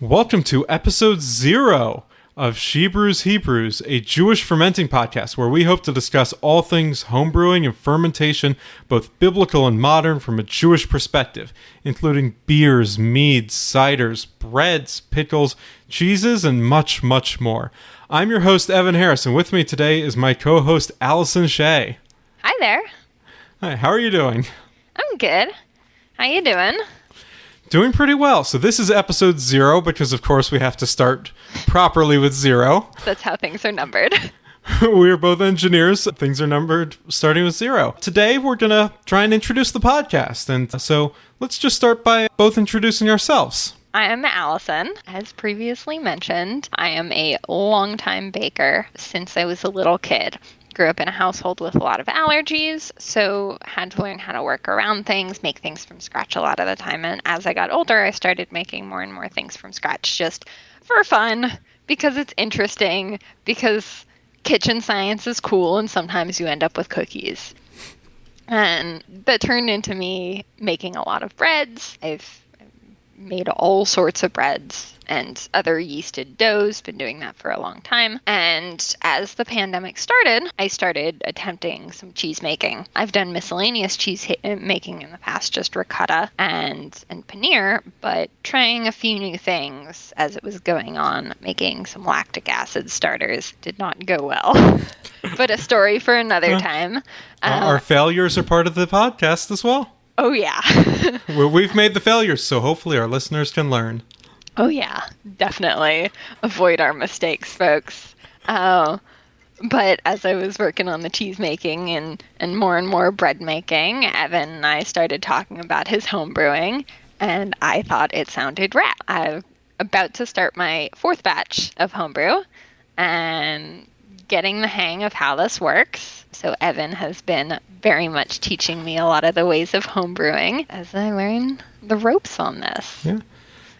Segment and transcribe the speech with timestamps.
[0.00, 2.04] Welcome to episode zero
[2.36, 7.06] of She Brews Hebrews, a Jewish fermenting podcast where we hope to discuss all things
[7.06, 8.54] homebrewing and fermentation,
[8.86, 11.52] both biblical and modern, from a Jewish perspective,
[11.82, 15.56] including beers, meads, ciders, breads, pickles,
[15.88, 17.72] cheeses, and much, much more.
[18.08, 21.98] I'm your host, Evan Harris, and with me today is my co host, Allison Shea.
[22.44, 22.82] Hi there.
[23.62, 24.46] Hi, how are you doing?
[24.94, 25.48] I'm good.
[26.16, 26.78] How you doing?
[27.70, 28.44] Doing pretty well.
[28.44, 31.32] So this is episode zero because, of course, we have to start
[31.66, 32.90] properly with zero.
[33.04, 34.14] That's how things are numbered.
[34.82, 36.06] we are both engineers.
[36.16, 37.94] Things are numbered starting with zero.
[38.00, 40.48] Today, we're going to try and introduce the podcast.
[40.48, 43.74] And so let's just start by both introducing ourselves.
[43.94, 44.92] I am Allison.
[45.06, 50.38] As previously mentioned, I am a longtime baker since I was a little kid
[50.78, 54.32] grew up in a household with a lot of allergies, so had to learn how
[54.32, 57.04] to work around things, make things from scratch a lot of the time.
[57.04, 60.44] And as I got older, I started making more and more things from scratch just
[60.82, 61.50] for fun
[61.88, 64.06] because it's interesting, because
[64.44, 67.56] kitchen science is cool, and sometimes you end up with cookies.
[68.46, 71.98] And that turned into me making a lot of breads.
[72.04, 72.40] I've
[73.18, 77.80] made all sorts of breads and other yeasted doughs, been doing that for a long
[77.80, 78.20] time.
[78.26, 82.86] And as the pandemic started, I started attempting some cheese making.
[82.94, 88.30] I've done miscellaneous cheese uh, making in the past, just ricotta and and paneer, but
[88.42, 93.54] trying a few new things as it was going on, making some lactic acid starters
[93.62, 94.54] did not go well.
[95.36, 96.98] but a story for another time.
[97.42, 99.97] Uh, Our failures are part of the podcast as well.
[100.18, 100.60] Oh, yeah.
[101.28, 104.02] well, We've made the failures, so hopefully our listeners can learn.
[104.56, 106.10] Oh, yeah, definitely.
[106.42, 108.16] Avoid our mistakes, folks.
[108.48, 108.98] Uh,
[109.70, 113.40] but as I was working on the cheese making and, and more and more bread
[113.40, 116.84] making, Evan and I started talking about his home brewing,
[117.20, 118.94] and I thought it sounded rad.
[119.06, 119.44] I'm
[119.78, 122.42] about to start my fourth batch of homebrew,
[122.96, 123.86] and
[124.26, 126.17] getting the hang of how this works.
[126.32, 130.66] So Evan has been very much teaching me a lot of the ways of homebrewing
[130.68, 133.04] as I learn the ropes on this.
[133.04, 133.20] Yeah.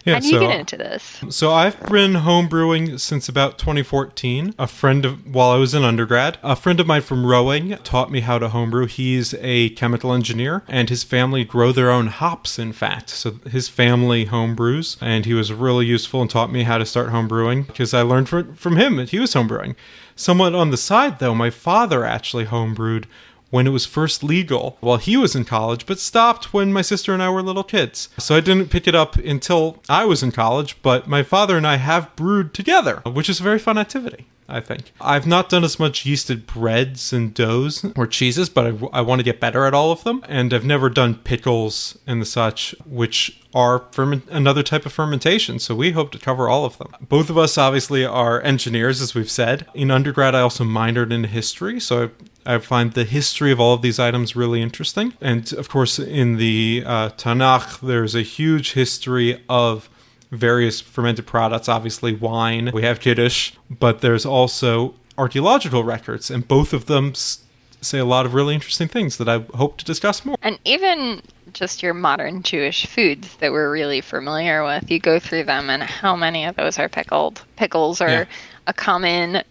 [0.08, 1.22] Yeah, How do you so, get into this?
[1.28, 4.54] So I've been homebrewing since about 2014.
[4.58, 8.10] A friend of while I was in undergrad, a friend of mine from rowing taught
[8.10, 8.86] me how to homebrew.
[8.86, 12.58] He's a chemical engineer, and his family grow their own hops.
[12.58, 16.78] In fact, so his family homebrews, and he was really useful and taught me how
[16.78, 18.96] to start homebrewing because I learned from from him.
[18.96, 19.74] That he was homebrewing.
[20.16, 23.04] Somewhat on the side, though, my father actually homebrewed
[23.50, 27.12] when it was first legal while he was in college, but stopped when my sister
[27.12, 28.08] and I were little kids.
[28.18, 31.66] So I didn't pick it up until I was in college, but my father and
[31.66, 34.26] I have brewed together, which is a very fun activity.
[34.50, 34.92] I think.
[34.98, 39.18] I've not done as much yeasted breads and doughs or cheeses, but I, I want
[39.18, 40.24] to get better at all of them.
[40.26, 45.58] And I've never done pickles and the such, which are ferment- another type of fermentation.
[45.58, 46.94] So we hope to cover all of them.
[46.98, 49.66] Both of us obviously are engineers, as we've said.
[49.74, 51.78] In undergrad, I also minored in history.
[51.78, 52.10] So
[52.48, 55.12] I find the history of all of these items really interesting.
[55.20, 59.90] And of course, in the uh, Tanakh, there's a huge history of
[60.30, 66.72] various fermented products, obviously wine, we have Kiddush, but there's also archaeological records, and both
[66.72, 70.36] of them say a lot of really interesting things that I hope to discuss more.
[70.42, 71.22] And even
[71.52, 75.82] just your modern Jewish foods that we're really familiar with, you go through them, and
[75.82, 77.42] how many of those are pickled?
[77.56, 78.24] Pickles are yeah.
[78.66, 79.42] a common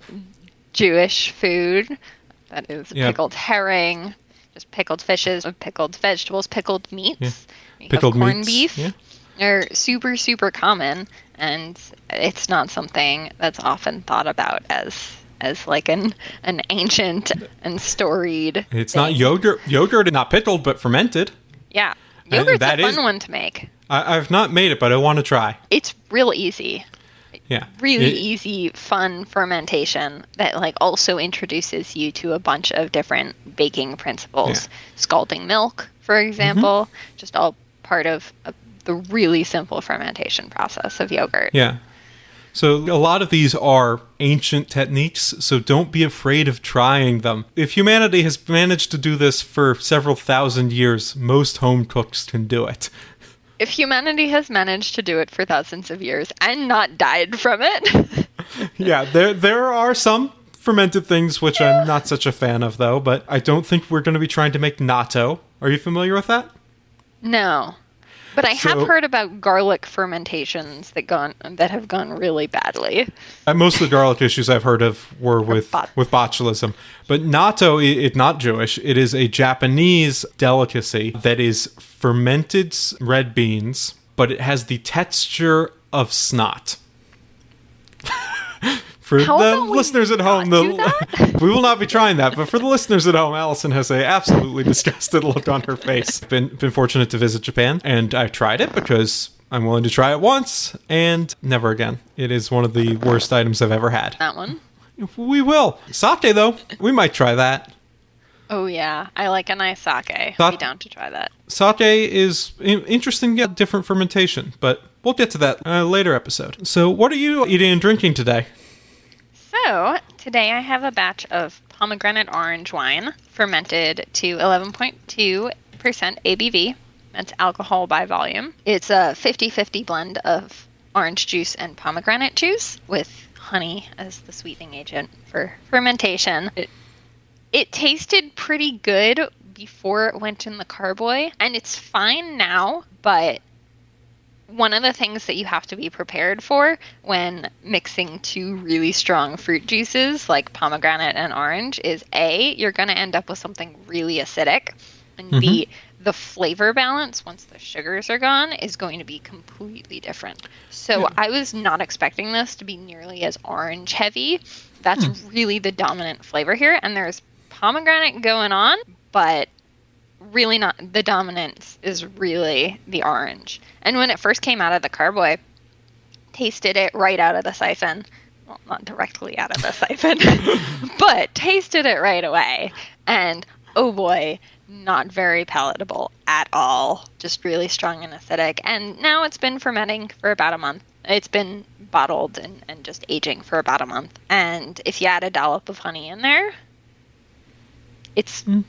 [0.74, 1.98] Jewish food
[2.50, 3.08] that is yeah.
[3.08, 4.14] pickled herring,
[4.54, 7.48] just pickled fishes, uh, pickled vegetables, pickled meats,
[7.80, 7.88] yeah.
[7.90, 8.48] pickled corned meats.
[8.48, 8.78] beef.
[8.78, 8.92] Yeah.
[9.38, 15.90] They're super, super common, and it's not something that's often thought about as as like
[15.90, 16.14] an
[16.44, 17.32] an ancient
[17.62, 18.66] and storied.
[18.72, 19.02] It's thing.
[19.02, 19.60] not yogurt.
[19.68, 21.32] Yogurt, not pickled, but fermented.
[21.70, 21.94] Yeah,
[22.26, 23.70] yogurt's a fun is, one to make.
[23.90, 25.58] I, have not made it, but I want to try.
[25.70, 26.86] It's real easy.
[27.50, 27.66] Yeah.
[27.80, 33.36] Really it, easy, fun fermentation that like also introduces you to a bunch of different
[33.56, 34.66] baking principles.
[34.66, 34.74] Yeah.
[34.96, 37.18] Scalding milk, for example, mm-hmm.
[37.18, 38.54] just all part of a,
[38.86, 41.52] the really simple fermentation process of yogurt.
[41.54, 41.78] Yeah.
[42.54, 47.46] So a lot of these are ancient techniques, so don't be afraid of trying them.
[47.56, 52.48] If humanity has managed to do this for several thousand years, most home cooks can
[52.48, 52.90] do it
[53.60, 57.62] if humanity has managed to do it for thousands of years and not died from
[57.62, 58.28] it.
[58.78, 61.82] yeah, there there are some fermented things which yeah.
[61.82, 64.28] I'm not such a fan of though, but I don't think we're going to be
[64.28, 65.40] trying to make natto.
[65.62, 66.50] Are you familiar with that?
[67.22, 67.76] No.
[68.38, 73.10] But I so, have heard about garlic fermentations that gone that have gone really badly.
[73.48, 76.76] Uh, most of the garlic issues I've heard of were with bot- with botulism.
[77.08, 78.78] But natto, it's not Jewish.
[78.84, 85.72] It is a Japanese delicacy that is fermented red beans, but it has the texture
[85.92, 86.78] of snot.
[89.08, 92.36] For How the listeners at home, the, we will not be trying that.
[92.36, 96.20] But for the listeners at home, Allison has a absolutely disgusted look on her face.
[96.28, 100.12] Been been fortunate to visit Japan, and I tried it because I'm willing to try
[100.12, 102.00] it once and never again.
[102.18, 104.18] It is one of the worst items I've ever had.
[104.20, 104.60] That one.
[105.16, 106.58] We will sake though.
[106.78, 107.74] We might try that.
[108.50, 110.12] Oh yeah, I like a nice sake.
[110.38, 111.32] I'd be down to try that.
[111.48, 116.68] Sake is interesting, yet different fermentation, but we'll get to that in a later episode.
[116.68, 118.48] So, what are you eating and drinking today?
[119.50, 126.76] So today I have a batch of pomegranate orange wine fermented to 11.2% ABV.
[127.14, 128.54] That's alcohol by volume.
[128.66, 134.74] It's a 50-50 blend of orange juice and pomegranate juice with honey as the sweetening
[134.74, 136.52] agent for fermentation.
[136.56, 136.70] It,
[137.54, 143.42] it tasted pretty good before it went in the carboy, and it's fine now, but
[144.48, 148.92] one of the things that you have to be prepared for when mixing two really
[148.92, 153.40] strong fruit juices like pomegranate and orange is A, you're going to end up with
[153.40, 154.70] something really acidic,
[155.18, 156.04] and B, mm-hmm.
[156.04, 160.48] the flavor balance once the sugars are gone is going to be completely different.
[160.70, 164.40] So I was not expecting this to be nearly as orange heavy.
[164.82, 165.28] That's hmm.
[165.30, 168.78] really the dominant flavor here, and there's pomegranate going on,
[169.12, 169.50] but
[170.32, 173.62] really not the dominance is really the orange.
[173.82, 175.38] And when it first came out of the carboy,
[176.34, 178.06] tasted it right out of the siphon.
[178.48, 180.20] Well, not directly out of the siphon,
[181.00, 182.72] but tasted it right away.
[183.06, 183.46] And
[183.76, 187.08] oh boy, not very palatable at all.
[187.20, 188.60] Just really strong and acidic.
[188.64, 190.84] And now it's been fermenting for about a month.
[191.06, 194.20] It's been bottled and, and just aging for about a month.
[194.30, 196.54] And if you add a dollop of honey in there,
[198.16, 198.64] it's mm.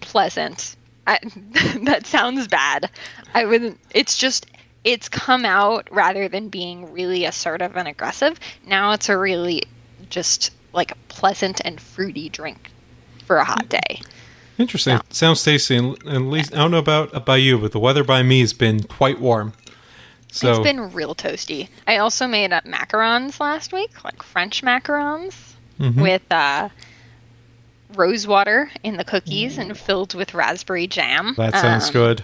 [0.00, 0.74] pleasant.
[1.06, 1.18] I,
[1.84, 2.90] that sounds bad.
[3.34, 3.78] I wouldn't.
[3.94, 4.46] It's just
[4.84, 8.38] it's come out rather than being really assertive and aggressive.
[8.66, 9.64] Now it's a really
[10.10, 12.70] just like a pleasant and fruity drink
[13.24, 14.00] for a hot day.
[14.58, 15.00] Interesting.
[15.10, 15.76] Sounds tasty.
[15.76, 18.52] And at least I don't know about about you, but the weather by me has
[18.52, 19.52] been quite warm.
[20.30, 21.68] So It's been real toasty.
[21.86, 25.34] I also made uh, macarons last week, like French macarons
[25.80, 26.00] Mhm.
[26.02, 26.68] with uh,
[27.96, 31.34] rose water in the cookies and filled with raspberry jam.
[31.36, 32.22] that sounds Um, good.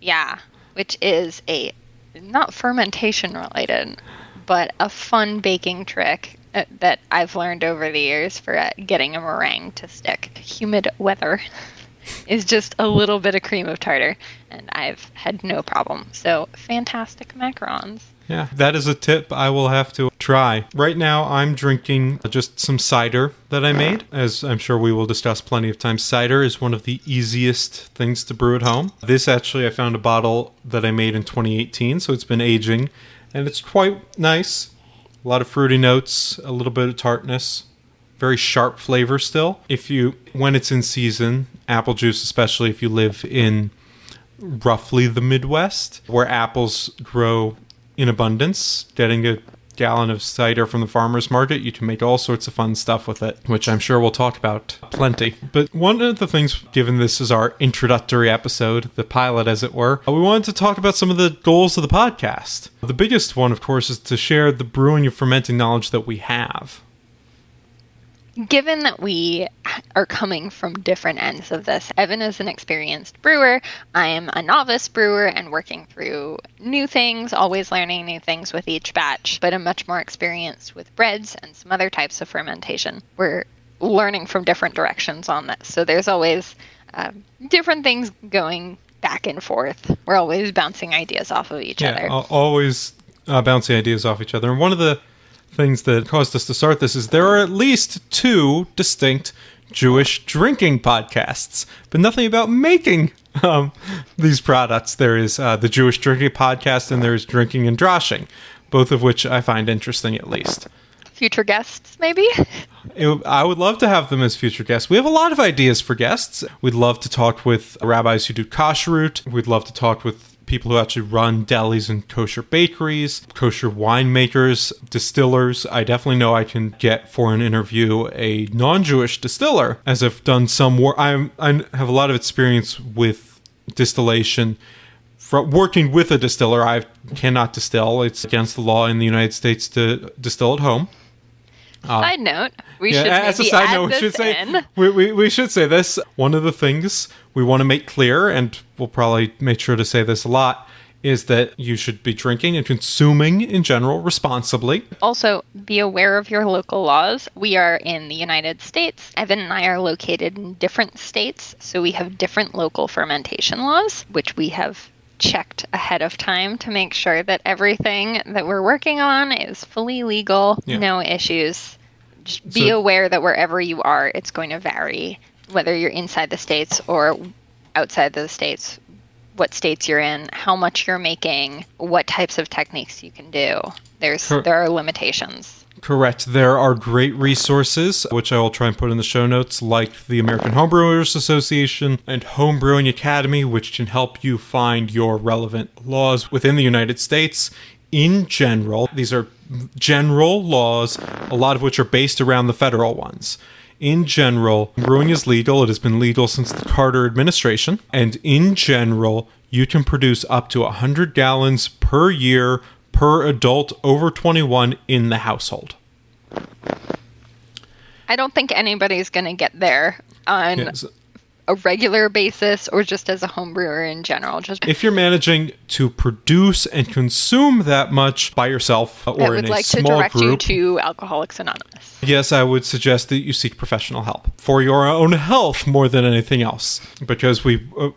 [0.00, 0.38] Yeah,
[0.74, 1.72] which is a
[2.20, 4.00] not fermentation related,
[4.46, 9.14] but a fun baking trick uh, that I've learned over the years for uh, getting
[9.16, 10.36] a meringue to stick.
[10.38, 11.40] Humid weather
[12.26, 14.16] is just a little bit of cream of tartar,
[14.50, 16.08] and I've had no problem.
[16.12, 18.00] So fantastic macarons.
[18.28, 20.66] Yeah, that is a tip I will have to try.
[20.74, 24.04] Right now, I'm drinking just some cider that I made.
[24.12, 27.94] As I'm sure we will discuss plenty of times, cider is one of the easiest
[27.94, 28.92] things to brew at home.
[29.00, 32.90] This actually, I found a bottle that I made in 2018, so it's been aging,
[33.32, 34.70] and it's quite nice.
[35.24, 37.64] A lot of fruity notes, a little bit of tartness,
[38.18, 39.60] very sharp flavor still.
[39.68, 43.70] If you, when it's in season, apple juice, especially if you live in
[44.38, 47.56] roughly the Midwest, where apples grow
[47.98, 48.86] in abundance.
[48.94, 49.38] Getting a
[49.76, 53.06] gallon of cider from the farmer's market, you can make all sorts of fun stuff
[53.06, 55.36] with it, which I'm sure we'll talk about plenty.
[55.52, 59.74] But one of the things, given this is our introductory episode, the pilot as it
[59.74, 62.70] were, we wanted to talk about some of the goals of the podcast.
[62.80, 66.16] The biggest one, of course, is to share the brewing and fermenting knowledge that we
[66.16, 66.80] have.
[68.46, 69.48] Given that we
[69.96, 73.60] are coming from different ends of this, Evan is an experienced brewer.
[73.94, 78.68] I am a novice brewer and working through new things, always learning new things with
[78.68, 83.02] each batch, but I'm much more experienced with breads and some other types of fermentation.
[83.16, 83.44] We're
[83.80, 85.66] learning from different directions on this.
[85.68, 86.54] So there's always
[86.94, 89.96] um, different things going back and forth.
[90.06, 92.08] We're always bouncing ideas off of each other.
[92.08, 92.92] always
[93.26, 94.50] uh, bouncing ideas off each other.
[94.50, 95.00] And one of the
[95.58, 99.32] things that caused us to start this is there are at least two distinct
[99.72, 103.10] Jewish drinking podcasts, but nothing about making
[103.42, 103.72] um,
[104.16, 104.94] these products.
[104.94, 108.28] There is uh, the Jewish drinking podcast, and there's drinking and droshing,
[108.70, 110.68] both of which I find interesting at least.
[111.12, 112.26] Future guests, maybe?
[112.94, 114.88] It, I would love to have them as future guests.
[114.88, 116.44] We have a lot of ideas for guests.
[116.62, 119.26] We'd love to talk with rabbis who do kashrut.
[119.26, 124.72] We'd love to talk with people who actually run delis and kosher bakeries, kosher winemakers,
[124.90, 125.66] distillers.
[125.66, 130.48] I definitely know I can get for an interview a non-Jewish distiller, as I've done
[130.48, 130.96] some work.
[130.98, 131.28] I
[131.74, 133.40] have a lot of experience with
[133.74, 134.56] distillation.
[135.18, 138.02] From working with a distiller, I cannot distill.
[138.02, 140.88] It's against the law in the United States to distill at home.
[141.84, 142.00] Ah.
[142.00, 145.30] side note, we Yeah, should as a side note, we should say we, we, we
[145.30, 145.98] should say this.
[146.16, 149.84] One of the things we want to make clear, and we'll probably make sure to
[149.84, 150.68] say this a lot,
[151.02, 154.82] is that you should be drinking and consuming in general responsibly.
[155.00, 157.28] Also, be aware of your local laws.
[157.34, 159.12] We are in the United States.
[159.16, 164.04] Evan and I are located in different states, so we have different local fermentation laws,
[164.10, 169.00] which we have checked ahead of time to make sure that everything that we're working
[169.00, 170.78] on is fully legal, Yeah.
[170.78, 171.76] no issues.
[172.24, 175.18] Just be So- aware that wherever you are, it's going to vary,
[175.50, 177.18] whether you're inside the states or
[177.74, 178.78] outside the states,
[179.36, 183.60] what states you're in, how much you're making, what types of techniques you can do.
[184.00, 185.57] There's there are limitations.
[185.80, 186.26] Correct.
[186.26, 190.06] There are great resources, which I will try and put in the show notes, like
[190.06, 196.30] the American Homebrewers Association and Homebrewing Academy, which can help you find your relevant laws
[196.30, 197.50] within the United States
[197.92, 198.88] in general.
[198.92, 199.26] These are
[199.78, 200.98] general laws,
[201.30, 203.38] a lot of which are based around the federal ones.
[203.80, 205.62] In general, brewing is legal.
[205.62, 207.78] It has been legal since the Carter administration.
[207.92, 212.60] And in general, you can produce up to 100 gallons per year
[212.98, 215.76] per adult over 21 in the household.
[218.08, 220.84] I don't think anybody's going to get there on Yes.
[221.46, 224.40] a regular basis or just as a home brewer in general.
[224.40, 229.38] Just If you're managing to produce and consume that much by yourself I or would
[229.40, 231.98] in a like to small direct you group, to Alcoholics Anonymous.
[232.02, 236.04] yes, I would suggest that you seek professional help for your own health more than
[236.04, 237.90] anything else, because we uh,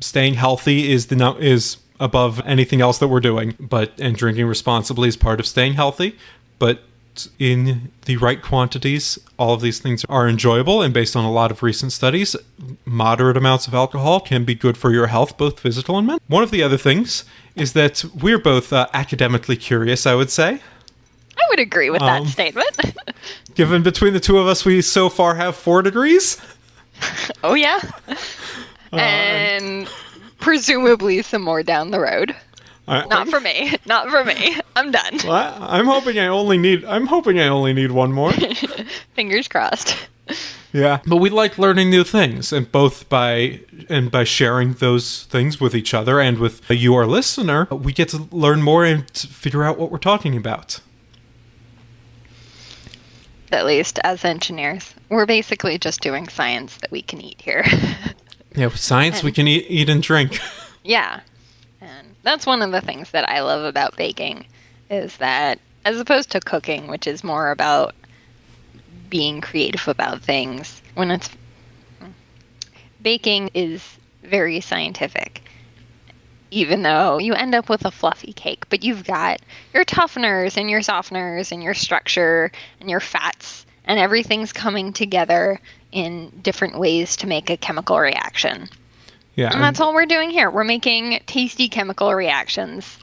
[0.00, 3.54] staying healthy is the is above anything else that we're doing.
[3.58, 6.16] But and drinking responsibly is part of staying healthy,
[6.58, 6.82] but
[7.38, 10.82] in the right quantities, all of these things are enjoyable.
[10.82, 12.36] And based on a lot of recent studies,
[12.84, 16.22] moderate amounts of alcohol can be good for your health, both physical and mental.
[16.28, 17.24] One of the other things
[17.54, 20.60] is that we're both uh, academically curious, I would say.
[21.38, 22.68] I would agree with that Um, statement.
[23.54, 26.36] Given between the two of us, we so far have four degrees.
[27.44, 27.80] oh, yeah.
[28.92, 29.88] Uh, and
[30.38, 32.34] presumably some more down the road.
[32.88, 33.74] I, Not for me.
[33.86, 34.56] Not for me.
[34.76, 35.18] I'm done.
[35.24, 36.84] Well, I, I'm hoping I only need.
[36.84, 38.32] I'm hoping I only need one more.
[39.14, 39.96] Fingers crossed.
[40.72, 45.60] Yeah, but we like learning new things, and both by and by sharing those things
[45.60, 49.64] with each other and with you, our listener, we get to learn more and figure
[49.64, 50.80] out what we're talking about.
[53.52, 57.64] At least as engineers, we're basically just doing science that we can eat here.
[58.56, 60.38] Yeah, with science, we can eat, eat and drink.
[60.88, 61.18] Yeah.
[61.80, 64.46] And that's one of the things that I love about baking
[64.88, 67.96] is that as opposed to cooking, which is more about
[69.10, 71.28] being creative about things, when it's
[73.02, 73.84] baking is
[74.22, 75.42] very scientific.
[76.52, 79.40] Even though you end up with a fluffy cake, but you've got
[79.74, 85.60] your tougheners and your softeners and your structure and your fats, and everything's coming together
[85.92, 88.68] in different ways to make a chemical reaction.
[89.34, 90.50] Yeah, And that's all we're doing here.
[90.50, 92.98] We're making tasty chemical reactions.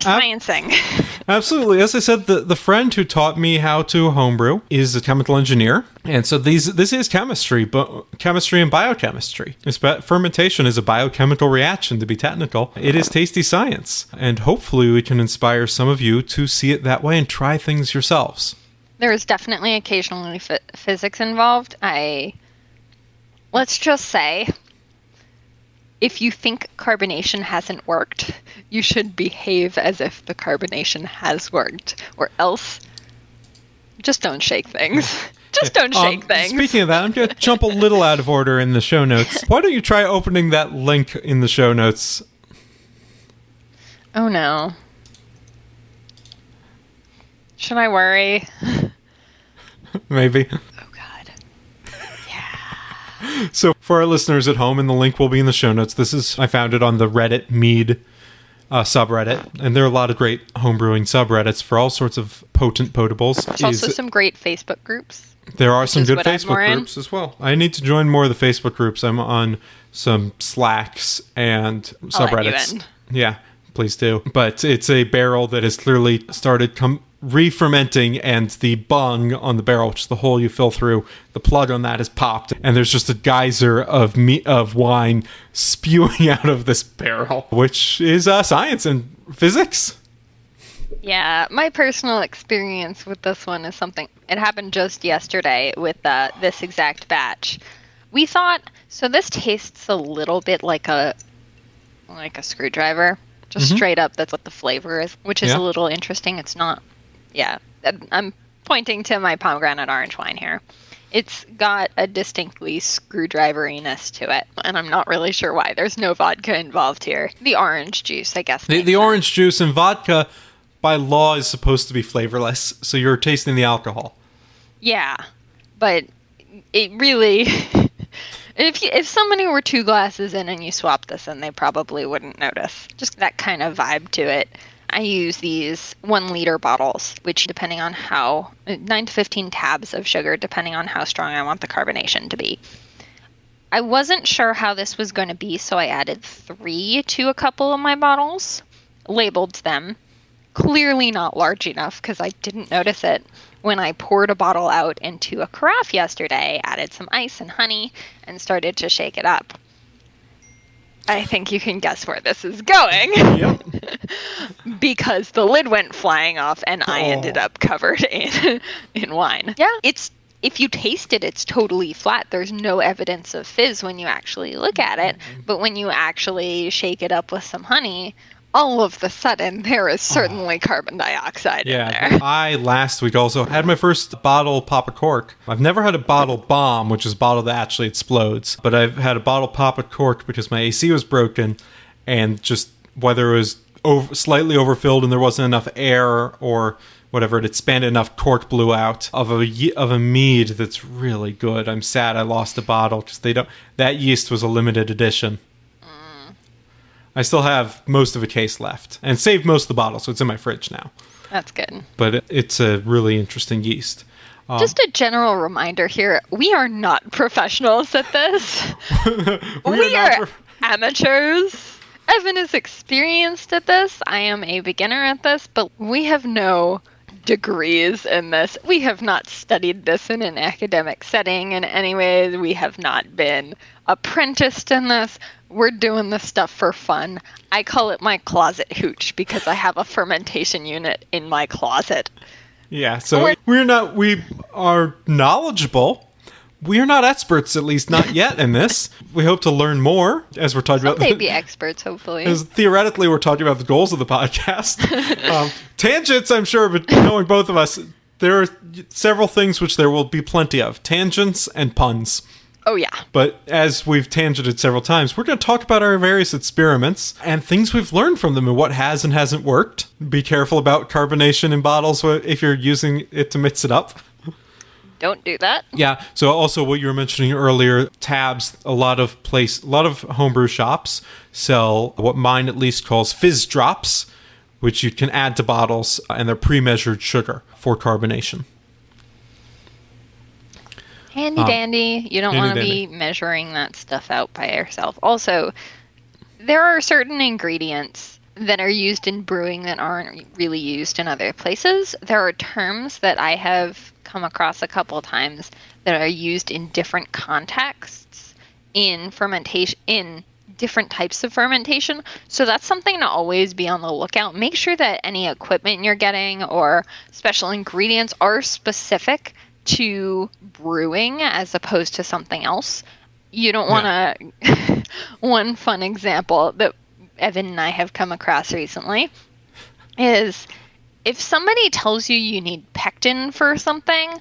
[0.00, 0.74] Sciencing.
[1.28, 1.80] Absolutely.
[1.80, 5.36] As I said, the, the friend who taught me how to homebrew is a chemical
[5.36, 5.84] engineer.
[6.04, 9.56] And so these this is chemistry, but chemistry and biochemistry.
[9.64, 12.72] It's fermentation is a biochemical reaction to be technical.
[12.76, 14.06] It is tasty science.
[14.18, 17.56] And hopefully we can inspire some of you to see it that way and try
[17.56, 18.56] things yourselves.
[18.98, 21.76] There is definitely occasionally ph- physics involved.
[21.82, 22.34] I.
[23.52, 24.48] Let's just say.
[26.00, 28.30] If you think carbonation hasn't worked,
[28.68, 32.80] you should behave as if the carbonation has worked, or else
[34.02, 35.16] just don't shake things.
[35.52, 36.50] Just don't shake Um, things.
[36.50, 39.04] Speaking of that, I'm going to jump a little out of order in the show
[39.04, 39.40] notes.
[39.46, 42.20] Why don't you try opening that link in the show notes?
[44.16, 44.72] oh no.
[47.56, 48.48] Should I worry?
[50.08, 50.48] Maybe.
[50.52, 51.32] Oh god.
[52.28, 53.48] Yeah.
[53.52, 55.94] so for our listeners at home, and the link will be in the show notes.
[55.94, 58.00] This is I found it on the Reddit Mead
[58.70, 62.42] uh, subreddit, and there are a lot of great homebrewing subreddits for all sorts of
[62.52, 63.44] potent potables.
[63.44, 65.34] There's also some great Facebook groups.
[65.56, 67.36] there are some good Facebook groups as well.
[67.38, 69.04] I need to join more of the Facebook groups.
[69.04, 69.58] I'm on
[69.92, 72.84] some Slacks and I'll let you subreddits.
[73.10, 73.36] Yeah,
[73.74, 74.22] please do.
[74.32, 77.02] But it's a barrel that has clearly started com-
[77.32, 81.40] re-fermenting, and the bung on the barrel, which is the hole you fill through, the
[81.40, 86.28] plug on that has popped, and there's just a geyser of meat of wine spewing
[86.28, 89.98] out of this barrel, which is uh, science and physics.
[91.02, 94.08] Yeah, my personal experience with this one is something.
[94.28, 97.58] It happened just yesterday with uh, this exact batch.
[98.12, 99.08] We thought so.
[99.08, 101.14] This tastes a little bit like a
[102.08, 103.18] like a screwdriver,
[103.50, 104.14] just straight up.
[104.16, 105.58] That's what the flavor is, which is Mm-hmm.
[105.58, 105.64] Yeah.
[105.64, 106.38] a little interesting.
[106.38, 106.82] It's not.
[107.34, 107.58] Yeah,
[108.10, 108.32] I'm-
[108.64, 110.62] pointing to my pomegranate orange wine here.
[111.12, 115.74] It's got a distinctly screwdriveriness to it, and I'm not really sure why.
[115.76, 117.30] There's no vodka involved here.
[117.42, 118.66] The orange juice, I guess.
[118.66, 120.26] The, the orange juice and vodka,
[120.80, 124.16] by law, is supposed to be flavorless, so you're tasting the alcohol.
[124.80, 125.16] Yeah,
[125.78, 126.04] but
[126.72, 127.46] it really.
[128.56, 132.06] If you, if somebody were two glasses in and you swapped this in, they probably
[132.06, 132.86] wouldn't notice.
[132.96, 134.48] Just that kind of vibe to it.
[134.94, 140.06] I use these one liter bottles, which depending on how nine to fifteen tabs of
[140.06, 142.60] sugar, depending on how strong I want the carbonation to be.
[143.72, 147.34] I wasn't sure how this was going to be, so I added three to a
[147.34, 148.62] couple of my bottles,
[149.08, 149.96] labeled them.
[150.52, 153.26] Clearly not large enough because I didn't notice it
[153.62, 157.92] when I poured a bottle out into a carafe yesterday, added some ice and honey,
[158.28, 159.58] and started to shake it up.
[161.08, 163.62] I think you can guess where this is going Yep.
[164.80, 167.10] because the lid went flying off and I Oh.
[167.12, 168.60] ended up covered in
[168.94, 169.54] in wine.
[169.58, 170.10] Yeah, it's
[170.42, 172.26] if you taste it, it's totally flat.
[172.28, 175.40] There's no evidence of fizz when you actually look at it, mm-hmm.
[175.46, 178.14] but when you actually shake it up with some honey,
[178.54, 180.14] all of the sudden there is ah.
[180.14, 182.18] certainly carbon dioxide in Yeah, there.
[182.22, 185.36] I last week also had my first bottle pop a cork.
[185.46, 188.96] I've never had a bottle bomb, which is a bottle that actually explodes, but I've
[188.96, 191.56] had a bottle pop a cork because my AC was broken,
[192.06, 196.78] and just whether it was over, slightly overfilled and there wasn't enough air or
[197.10, 198.16] whatever, it expanded enough.
[198.16, 201.68] Cork blew out of a of a mead that's really good.
[201.68, 203.48] I'm sad I lost a bottle because they don't.
[203.76, 205.38] That yeast was a limited edition.
[207.16, 210.10] I still have most of a case left and saved most of the bottle, so
[210.12, 210.90] it's in my fridge now
[211.30, 211.82] That's good.
[211.96, 214.04] but it- it's a really interesting yeast.
[214.48, 218.72] Um, Just a general reminder here we are not professionals at this.
[219.64, 221.78] we not are prof- amateurs.
[222.08, 224.02] Evan is experienced at this.
[224.06, 226.82] I am a beginner at this, but we have no
[227.24, 228.58] degrees in this.
[228.66, 232.36] We have not studied this in an academic setting in any way.
[232.36, 233.54] We have not been
[233.86, 235.18] apprenticed in this.
[235.54, 237.20] We're doing this stuff for fun.
[237.52, 242.10] I call it my closet hooch because I have a fermentation unit in my closet.
[242.70, 246.10] yeah, so We're- we're not we are knowledgeable.
[246.62, 248.88] We are not experts, at least not yet, in this.
[249.12, 251.18] We hope to learn more as we're talking Someday about.
[251.18, 252.24] be experts, hopefully.
[252.24, 254.80] As theoretically, we're talking about the goals of the podcast.
[255.30, 257.78] um, tangents, I'm sure, but knowing both of us,
[258.20, 258.46] there are
[258.88, 262.22] several things which there will be plenty of tangents and puns.
[262.66, 262.88] Oh yeah.
[263.12, 267.44] But as we've tangented several times, we're going to talk about our various experiments and
[267.44, 269.86] things we've learned from them and what has and hasn't worked.
[270.10, 273.98] Be careful about carbonation in bottles if you're using it to mix it up.
[274.98, 275.66] Don't do that.
[275.74, 276.02] Yeah.
[276.14, 278.56] So also what you were mentioning earlier, tabs.
[278.64, 283.12] A lot of place, a lot of homebrew shops sell what mine at least calls
[283.12, 284.06] fizz drops,
[284.60, 288.44] which you can add to bottles, and they're pre-measured sugar for carbonation.
[291.14, 292.08] Handy Um, dandy.
[292.10, 294.98] You don't want to be measuring that stuff out by yourself.
[295.00, 295.52] Also,
[296.40, 301.32] there are certain ingredients that are used in brewing that aren't really used in other
[301.32, 301.94] places.
[302.02, 305.52] There are terms that I have come across a couple times
[305.84, 308.34] that are used in different contexts
[308.74, 310.24] in fermentation in
[310.58, 312.02] different types of fermentation.
[312.26, 314.34] So that's something to always be on the lookout.
[314.34, 319.32] Make sure that any equipment you're getting or special ingredients are specific
[319.64, 322.82] to brewing as opposed to something else.
[323.30, 324.82] You don't want to.
[325.20, 326.74] one fun example that
[327.18, 329.10] Evan and I have come across recently
[329.98, 330.46] is
[331.04, 334.20] if somebody tells you you need pectin for something,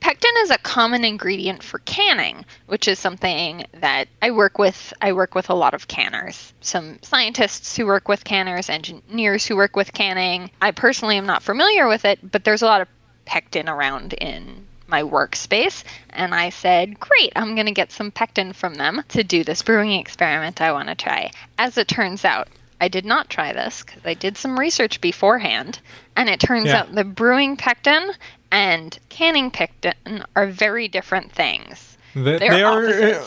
[0.00, 4.92] pectin is a common ingredient for canning, which is something that I work with.
[5.02, 9.56] I work with a lot of canners, some scientists who work with canners, engineers who
[9.56, 10.50] work with canning.
[10.62, 12.88] I personally am not familiar with it, but there's a lot of
[13.28, 18.54] pectin around in my workspace and I said, "Great, I'm going to get some pectin
[18.54, 22.48] from them to do this brewing experiment I want to try." As it turns out,
[22.80, 25.80] I did not try this cuz I did some research beforehand,
[26.16, 26.78] and it turns Yeah.
[26.80, 28.12] out the brewing pectin
[28.50, 31.98] and canning pectin are very different things.
[32.14, 32.86] They, They're they are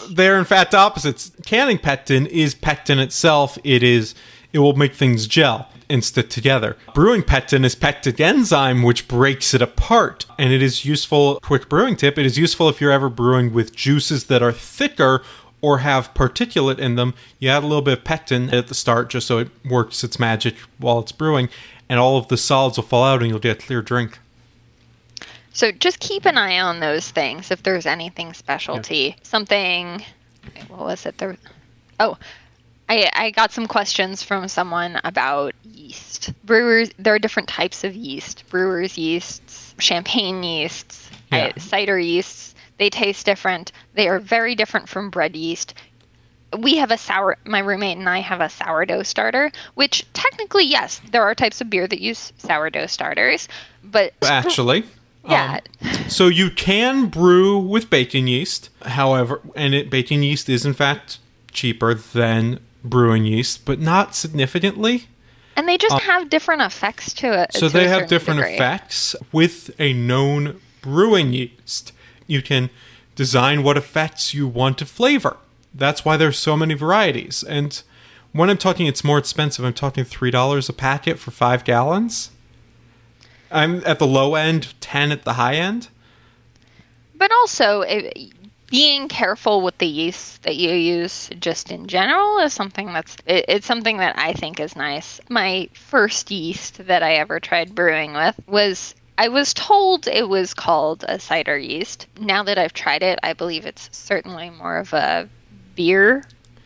[0.10, 1.32] they're in fact opposites.
[1.46, 3.60] Canning pectin is pectin itself.
[3.64, 4.16] It is
[4.52, 5.68] it will make things gel
[6.00, 6.78] stick together.
[6.94, 11.40] Brewing pectin is pectic enzyme which breaks it apart, and it is useful.
[11.42, 15.22] Quick brewing tip: it is useful if you're ever brewing with juices that are thicker
[15.62, 17.14] or have particulate in them.
[17.40, 20.18] You add a little bit of pectin at the start just so it works its
[20.20, 21.50] magic while it's brewing,
[21.90, 24.20] and all of the solids will fall out, and you'll get a clear drink.
[25.54, 29.18] So just keep an eye on those things if there's anything specialty.
[29.24, 30.04] Something
[30.56, 31.18] wait, what was it?
[31.18, 31.38] There
[32.00, 32.18] Oh,
[32.92, 36.34] I I got some questions from someone about yeast.
[36.44, 38.44] Brewers there are different types of yeast.
[38.50, 41.52] Brewers yeasts, champagne yeasts, Yeah.
[41.56, 42.54] uh, cider yeasts.
[42.78, 43.72] They taste different.
[43.94, 45.74] They are very different from bread yeast.
[46.58, 51.00] We have a sour, my roommate and I have a sourdough starter, which technically, yes,
[51.12, 53.48] there are types of beer that use sourdough starters,
[53.86, 54.84] but Actually,
[55.30, 55.60] yeah,
[56.10, 58.70] so you can brew with baking yeast.
[58.82, 61.20] However, and it, baking yeast is in fact
[61.54, 65.08] cheaper than brewing yeast, but not significantly.
[65.56, 67.54] and they just um, have different effects to it.
[67.54, 68.56] So to they have different degree.
[68.56, 71.94] effects with a known brewing yeast.
[72.28, 72.70] You can
[73.16, 75.38] design what effects you want to flavor.
[75.74, 77.44] That's why there's so many varieties.
[77.44, 77.82] And
[78.32, 82.32] when I'm talking it's more expensive, I'm talking $3 a packet for 5 gallons.
[83.52, 85.90] I'm at the low end, 10 at the high end.
[87.16, 88.34] But also, it,
[88.72, 93.46] being careful with the yeast that you use, just in general, is something that's it,
[93.48, 95.20] it's something that I think is nice.
[95.30, 98.96] My first yeast that I ever tried brewing with was.
[99.18, 102.08] I was told it was called a cider yeast.
[102.20, 105.30] Now that I've tried it, I believe it's certainly more of a
[105.76, 106.24] beer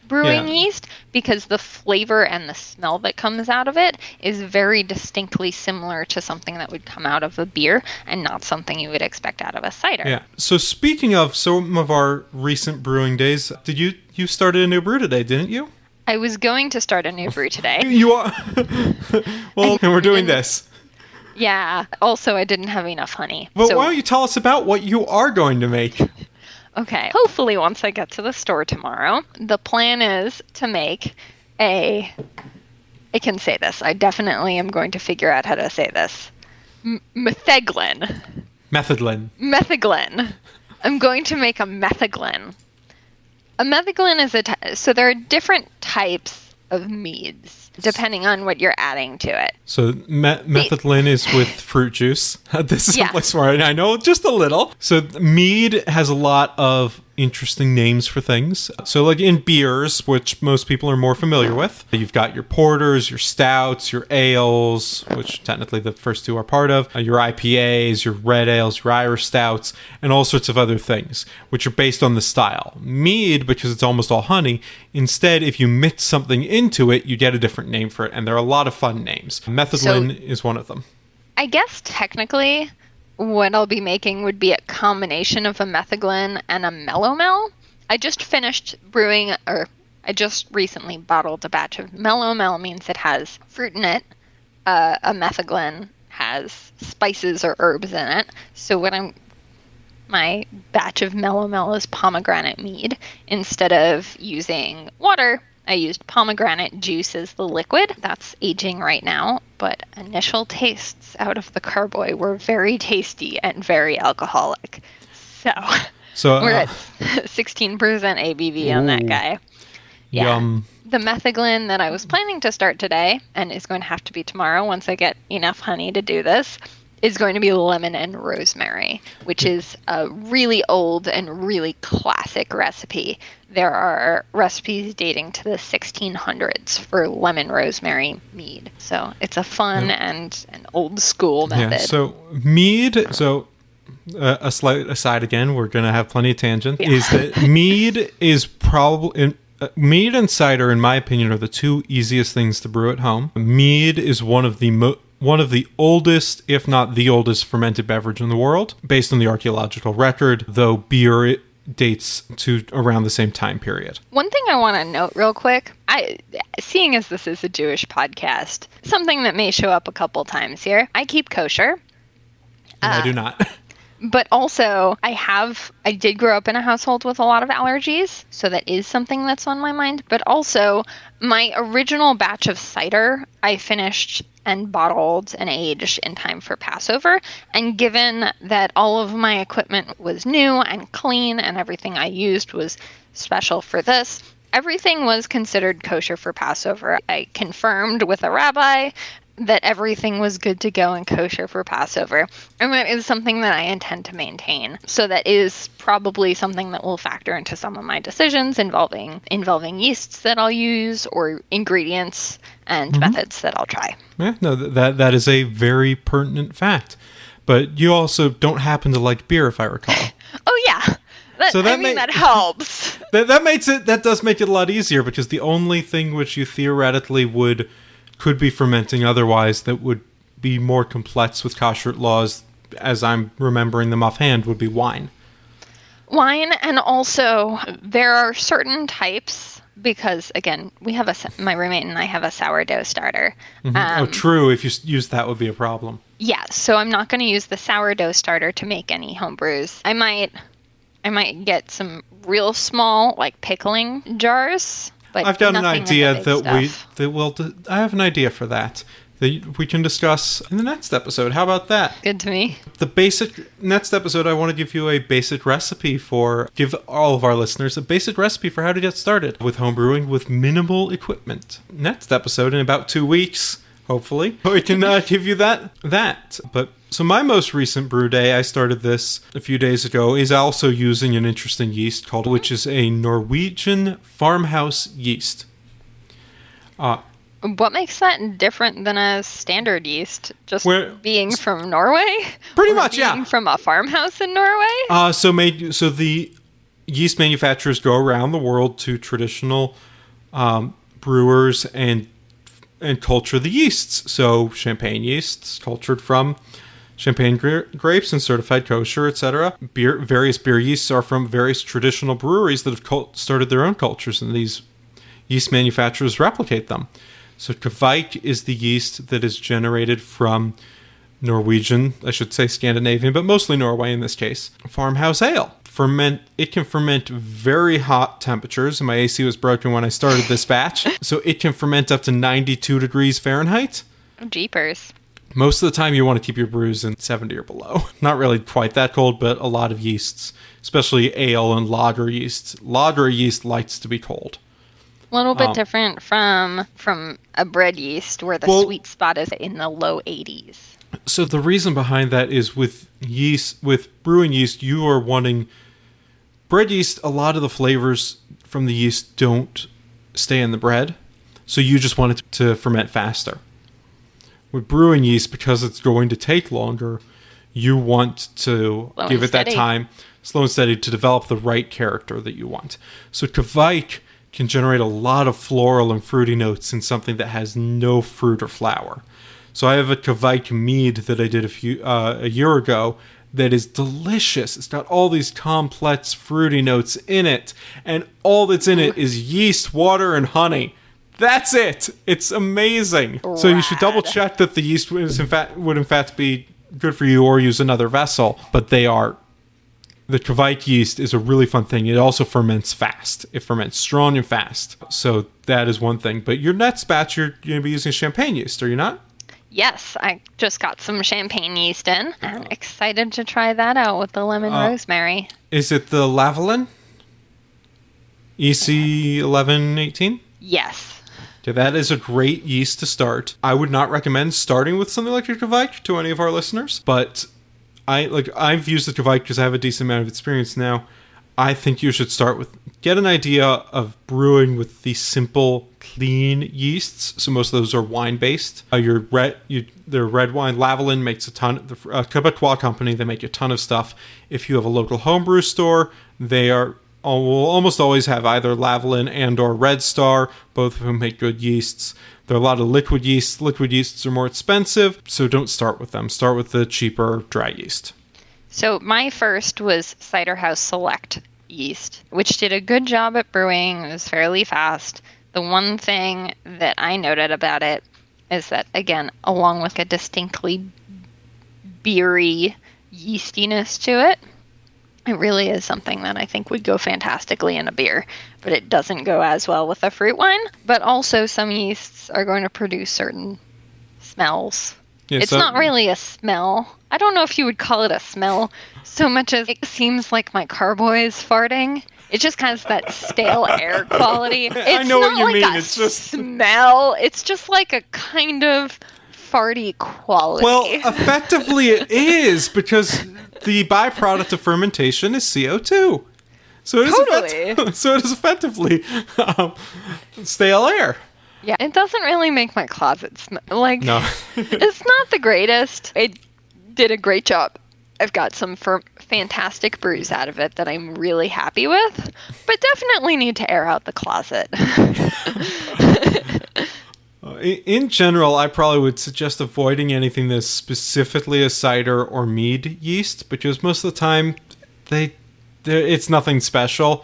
[0.08, 0.54] brewing Yeah.
[0.54, 5.52] yeast because the flavor and the smell that comes out of it is very distinctly
[5.52, 9.02] similar to something that would come out of a beer and not something you would
[9.02, 10.04] expect out of a cider.
[10.06, 10.22] Yeah.
[10.38, 14.82] So speaking of some of our recent brewing days, did you you started a new
[14.82, 15.70] brew today, didn't you?
[16.08, 17.82] I was going to start a new brew today.
[17.86, 18.32] You are.
[19.56, 20.70] well, and we're doing this.
[21.36, 21.86] Yeah.
[22.02, 23.50] Also, I didn't have enough honey.
[23.56, 26.00] But so, why don't you tell us about what you are going to make?
[26.78, 27.12] Okay.
[27.14, 31.14] Hopefully, once I get to the store tomorrow, the plan is to make
[31.60, 32.12] a.
[33.14, 33.82] I can say this.
[33.82, 36.32] I definitely am going to figure out how to say this.
[36.84, 38.22] M- metheglin.
[38.72, 39.30] Methodlin.
[39.40, 40.34] Metheglin.
[40.84, 42.54] I'm going to make a metheglin.
[43.58, 48.60] A metheglin is a ty- so there are different types of meads depending on what
[48.60, 49.56] you're adding to it.
[49.66, 52.38] So me- methodlin is with fruit juice.
[52.64, 53.10] this is Yeah.
[53.10, 54.74] a place where I know just a little.
[54.80, 58.70] So mead has a lot of interesting names for things.
[58.84, 63.10] So like in beers, which most people are more familiar with, you've got your porters,
[63.10, 68.04] your stouts, your ales, which technically the first two are part of, uh, your IPAs,
[68.04, 72.04] your red ales, your Irish stouts, and all sorts of other things, which are based
[72.04, 72.74] on the style.
[72.82, 74.60] Mead, because it's almost all honey,
[74.94, 78.28] instead, if you mix something into it, you get a different name for it, and
[78.28, 79.40] there are a lot of fun names.
[79.42, 80.84] Methodlin is one of them.
[81.38, 82.72] I guess technically,
[83.18, 87.50] what I'll be making would be a combination of a metheglin and a melomel.
[87.90, 89.68] I just finished brewing, or
[90.04, 92.60] I just recently bottled a batch of melomel.
[92.60, 94.04] Means it has fruit in it.
[94.66, 98.28] Uh, a metheglin has spices or herbs in it.
[98.54, 99.14] So when I'm
[100.08, 102.98] my batch of melomel is pomegranate mead.
[103.28, 107.94] Instead of using water, I used pomegranate juice as the liquid.
[108.00, 113.64] That's aging right now, but initial tastes out of the carboy were very tasty and
[113.64, 114.82] very alcoholic.
[115.14, 115.52] So
[116.14, 119.40] So, we're uh, at 16% ABV on that guy.
[120.12, 120.36] Yeah.
[120.36, 120.66] yum.
[120.86, 124.14] The metheglin that I was planning to start today, and is going to have to
[124.14, 126.60] be tomorrow once I get enough honey to do this,
[127.02, 132.54] is going to be lemon and rosemary, which is a really old and really classic
[132.54, 133.20] recipe.
[133.56, 138.70] There are recipes dating to the 1600s for lemon rosemary mead.
[138.78, 141.72] So it's a fun and an old school method.
[141.72, 141.78] Yeah.
[141.78, 143.08] So mead.
[143.12, 143.48] So
[144.20, 146.82] uh, a slight aside again, we're gonna have plenty of tangent.
[146.82, 149.22] Is that mead is probably.
[149.22, 152.92] In, uh, mead and cider, in my opinion, are the two easiest things to brew
[152.92, 153.32] at home.
[153.36, 157.88] Mead is one of the mo- one of the oldest, if not the oldest, fermented
[157.88, 160.44] beverage in the world, based on the archaeological record.
[160.48, 161.38] Though beer
[161.74, 164.00] dates to around the same time period.
[164.12, 166.18] One thing I want to note real quick, I
[166.60, 170.64] seeing as this is a Jewish podcast, something that may show up a couple times
[170.64, 170.90] here.
[170.94, 171.80] I keep kosher,
[172.82, 173.48] And Uh, I do not.
[174.04, 177.50] but also I have I did grow up in a household with a lot of
[177.50, 180.84] allergies, so that is something that's on my mind, but also
[181.20, 187.20] my original batch of cider I finished and bottled and aged in time for Passover.
[187.54, 192.54] And given that all of my equipment was new and clean and everything I used
[192.54, 192.78] was
[193.14, 194.22] special for this,
[194.54, 197.00] everything was considered kosher for Passover.
[197.10, 198.92] I confirmed with a rabbi
[199.38, 202.28] that everything was good to go and kosher for Passover.
[202.60, 204.80] And that is something that I intend to maintain.
[204.86, 209.80] So that is probably something that will factor into some of my decisions involving involving
[209.80, 213.00] yeasts that I'll use or ingredients and mm-hmm.
[213.02, 213.96] methods that I'll try.
[214.18, 216.96] Yeah, no, that that is a very pertinent fact.
[217.46, 219.96] But you also don't happen to like beer, if I recall.
[220.48, 220.96] Oh yeah.
[221.38, 222.98] That, So I that mean may- that helps.
[223.14, 226.14] that that makes it that does make it a lot easier because the only thing
[226.14, 227.70] which you theoretically would
[228.18, 230.02] could be fermenting otherwise that would
[230.40, 232.44] be more complex with kashrut laws,
[232.78, 235.10] as I'm remembering them offhand, would be wine.
[236.08, 241.98] wine and also there are certain types because again we have a my roommate and
[241.98, 244.50] i have a sourdough starter oh, um, true.
[244.50, 246.00] If you use that, would be a problem.
[246.20, 249.82] yeah so i'm not going to use the sourdough starter to make any home brews
[249.84, 250.32] i might
[251.04, 255.88] i might get some real small like pickling jars but I've got an nothing in
[255.88, 257.36] the idea that we that will.
[257.70, 258.84] I have an idea for that
[259.20, 261.32] that we can discuss in the next episode.
[261.32, 261.96] How about that?
[262.04, 265.98] good to me The basic next episode, I want to give you a basic recipe
[265.98, 269.56] for give all of our listeners a basic recipe for how to get started with
[269.56, 271.60] homebrewing with minimal equipment.
[271.72, 276.42] Next episode in about two weeks, hopefully, we can uh, give you that that.
[276.52, 280.32] But so my most recent brew day, I started this a few days ago, is
[280.32, 285.46] also using an interesting yeast called, which is a Norwegian farmhouse yeast.
[286.80, 286.98] Uh,
[287.58, 292.76] what makes that different than a standard yeast just Where- being from norway Pretty Or
[292.76, 293.24] much, yeah.
[293.24, 296.34] from a farmhouse in norway Uh, so made so the
[296.88, 299.76] yeast manufacturers go around the world to traditional
[300.34, 302.08] um, brewers and
[302.82, 304.12] and culture the yeasts.
[304.12, 306.36] So champagne yeasts cultured from
[306.96, 309.56] champagne gra- grapes and certified kosher, etc.
[309.74, 313.76] Beer, various beer yeasts are from various traditional breweries that have cult- started their own
[313.76, 314.62] cultures, and these
[315.28, 316.88] yeast manufacturers replicate them.
[317.38, 320.56] So Kveik is the yeast that is generated from
[321.22, 324.52] Norwegian, I should say Scandinavian, but mostly Norway in this case.
[324.68, 325.56] Farmhouse ale.
[325.64, 328.82] Ferment it can ferment very hot temperatures.
[328.82, 330.88] My AC was broken when I started this batch.
[331.02, 333.84] So it can ferment up to 92 degrees Fahrenheit.
[334.30, 334.94] jeepers
[335.38, 337.84] Most of the time you want to keep your brews in 70 or below.
[338.02, 342.56] Not really quite that cold, but a lot of yeasts, especially ale and lager yeasts.
[342.62, 344.38] Lager yeast likes to be cold.
[345.12, 349.18] a little bit Um, different from from a bread yeast where the Well- sweet spot
[349.18, 350.58] is in the low 80s
[351.06, 355.48] So the reason behind that is with yeast, with brewing yeast, you are wanting
[356.48, 357.00] bread yeast.
[357.04, 359.68] A lot of the flavors from the yeast don't
[360.14, 360.96] stay in the bread,
[361.46, 363.40] so you just want it to ferment faster.
[364.56, 367.02] With brewing yeast, because it's going to take longer,
[367.52, 369.90] you want to Slow give it that time,
[370.24, 372.78] slow and steady, to develop the right character that you want.
[373.12, 374.00] So Kveik
[374.32, 378.42] can generate a lot of floral and fruity notes in something that has no fruit
[378.42, 379.04] or flower.
[379.52, 382.96] So I have a Kveik mead that I did a few uh, a year ago
[383.34, 384.56] that is delicious.
[384.56, 389.34] It's got all these complex fruity notes in it, and all that's in it is
[389.34, 390.76] yeast, water, and honey.
[391.18, 391.90] That's it.
[392.06, 393.22] It's amazing.
[393.38, 396.48] So you should double check that the yeast is in fact would in fact be
[396.78, 398.38] good for you, or use another vessel.
[398.52, 399.16] But they are.
[400.08, 401.88] The Kveik yeast is a really fun thing.
[401.88, 403.26] It also ferments fast.
[403.34, 404.78] It ferments strong and fast.
[404.94, 406.20] So that is one thing.
[406.22, 409.00] But your next batch, you're going to be using champagne yeast, are you not?
[409.52, 414.12] yes i just got some champagne yeast in and excited to try that out with
[414.12, 416.68] the lemon Uh, rosemary Is it the Lalvin?
[418.38, 420.20] E EC eleven eighteen?
[420.42, 420.95] yes
[421.46, 423.36] Okay, that is a great yeast to start.
[423.44, 426.82] I would not recommend starting with something like your Kveik to any of our listeners,
[426.86, 427.28] but
[427.88, 430.88] I like I've used the Kveik because I have a decent amount of experience now.
[431.38, 436.42] I think you should start with get an idea of brewing with the simple, clean
[436.42, 437.22] yeasts.
[437.22, 438.64] So most of those are wine based.
[438.74, 441.64] Uh, your red, you, their red wine, Lalvin makes a ton.
[441.68, 443.94] The uh, Quebecois company they make a ton of stuff.
[444.32, 446.78] If you have a local homebrew store, they are
[447.14, 451.42] will almost always have either Lalvin and or Red Star, both of whom make good
[451.42, 451.94] yeasts.
[452.28, 453.40] There are a lot of liquid yeasts.
[453.40, 456.10] Liquid yeasts are more expensive, so don't start with them.
[456.10, 457.94] Start with the cheaper dry yeast.
[458.50, 463.84] So my first was Cider House Select yeast, which did a good job at brewing.
[463.84, 465.02] It was fairly fast.
[465.34, 467.84] The one thing that I noted about it
[468.32, 470.66] is that again, along with a distinctly
[471.84, 472.56] beery
[472.94, 474.20] yeastiness to it,
[475.08, 478.06] it really is something that I think would go fantastically in a beer,
[478.42, 480.40] but it doesn't go as well with a fruit wine.
[480.66, 483.38] But also, some yeasts are going to produce certain
[484.00, 484.76] smells
[485.10, 486.76] Yeah, it's so- not really a smell.
[486.92, 488.52] I don't know if you would call it a smell
[488.84, 491.84] so much as it seems like my carboy is farting.
[492.12, 494.46] It just has that stale air quality.
[494.52, 496.96] It's I know what not you like mean, A it's just- smell.
[497.00, 498.80] It's just like a kind of
[499.32, 500.44] farty quality.
[500.46, 503.06] Well, effectively it is because
[503.44, 506.04] the byproduct of fermentation is CO2.
[506.64, 507.50] So it is Totally.
[507.52, 508.84] effect- so it is effectively
[509.38, 509.54] um,
[510.24, 510.98] stale air.
[511.44, 513.82] yeah, it doesn't really make my closet smell like.
[513.84, 514.04] No.
[514.36, 515.92] it's not the greatest.
[515.96, 516.18] It
[516.74, 517.58] did a great job.
[518.00, 522.12] I've got some fer- fantastic brews out of it that I'm really happy with,
[522.46, 524.50] but definitely need to air out the closet.
[527.26, 532.78] Uh, in- general, I probably would suggest avoiding anything that's specifically a cider or mead
[532.82, 534.36] yeast because most of the time
[534.90, 535.16] they
[535.66, 537.04] it's nothing special,